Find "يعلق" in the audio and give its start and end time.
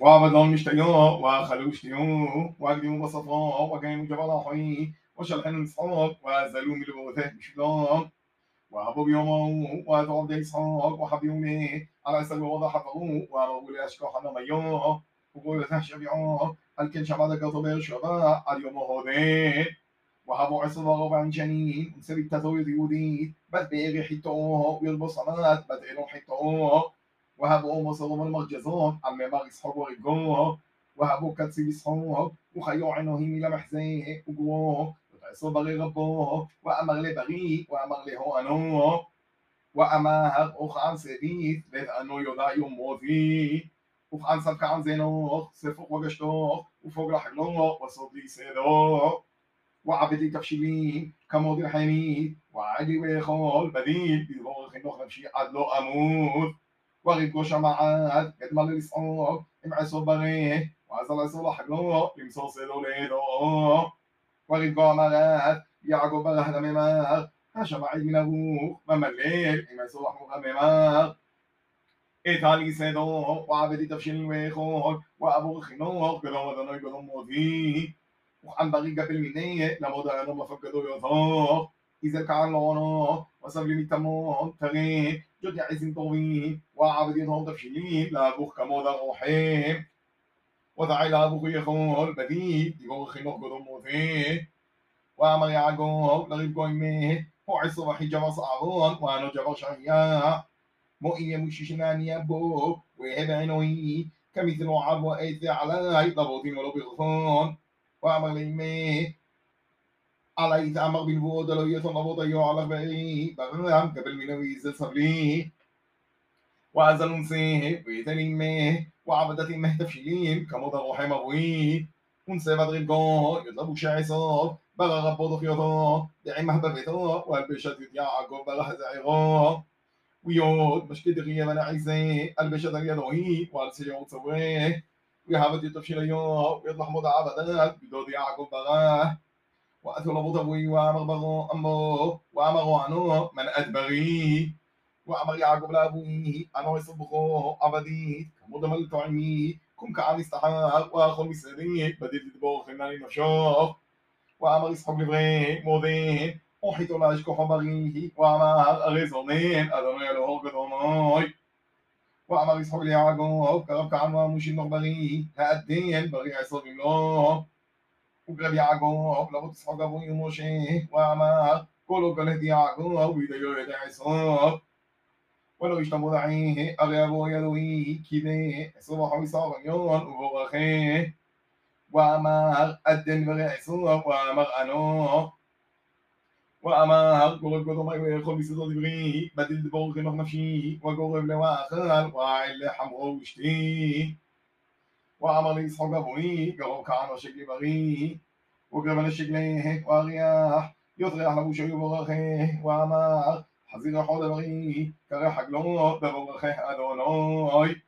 112.24-112.64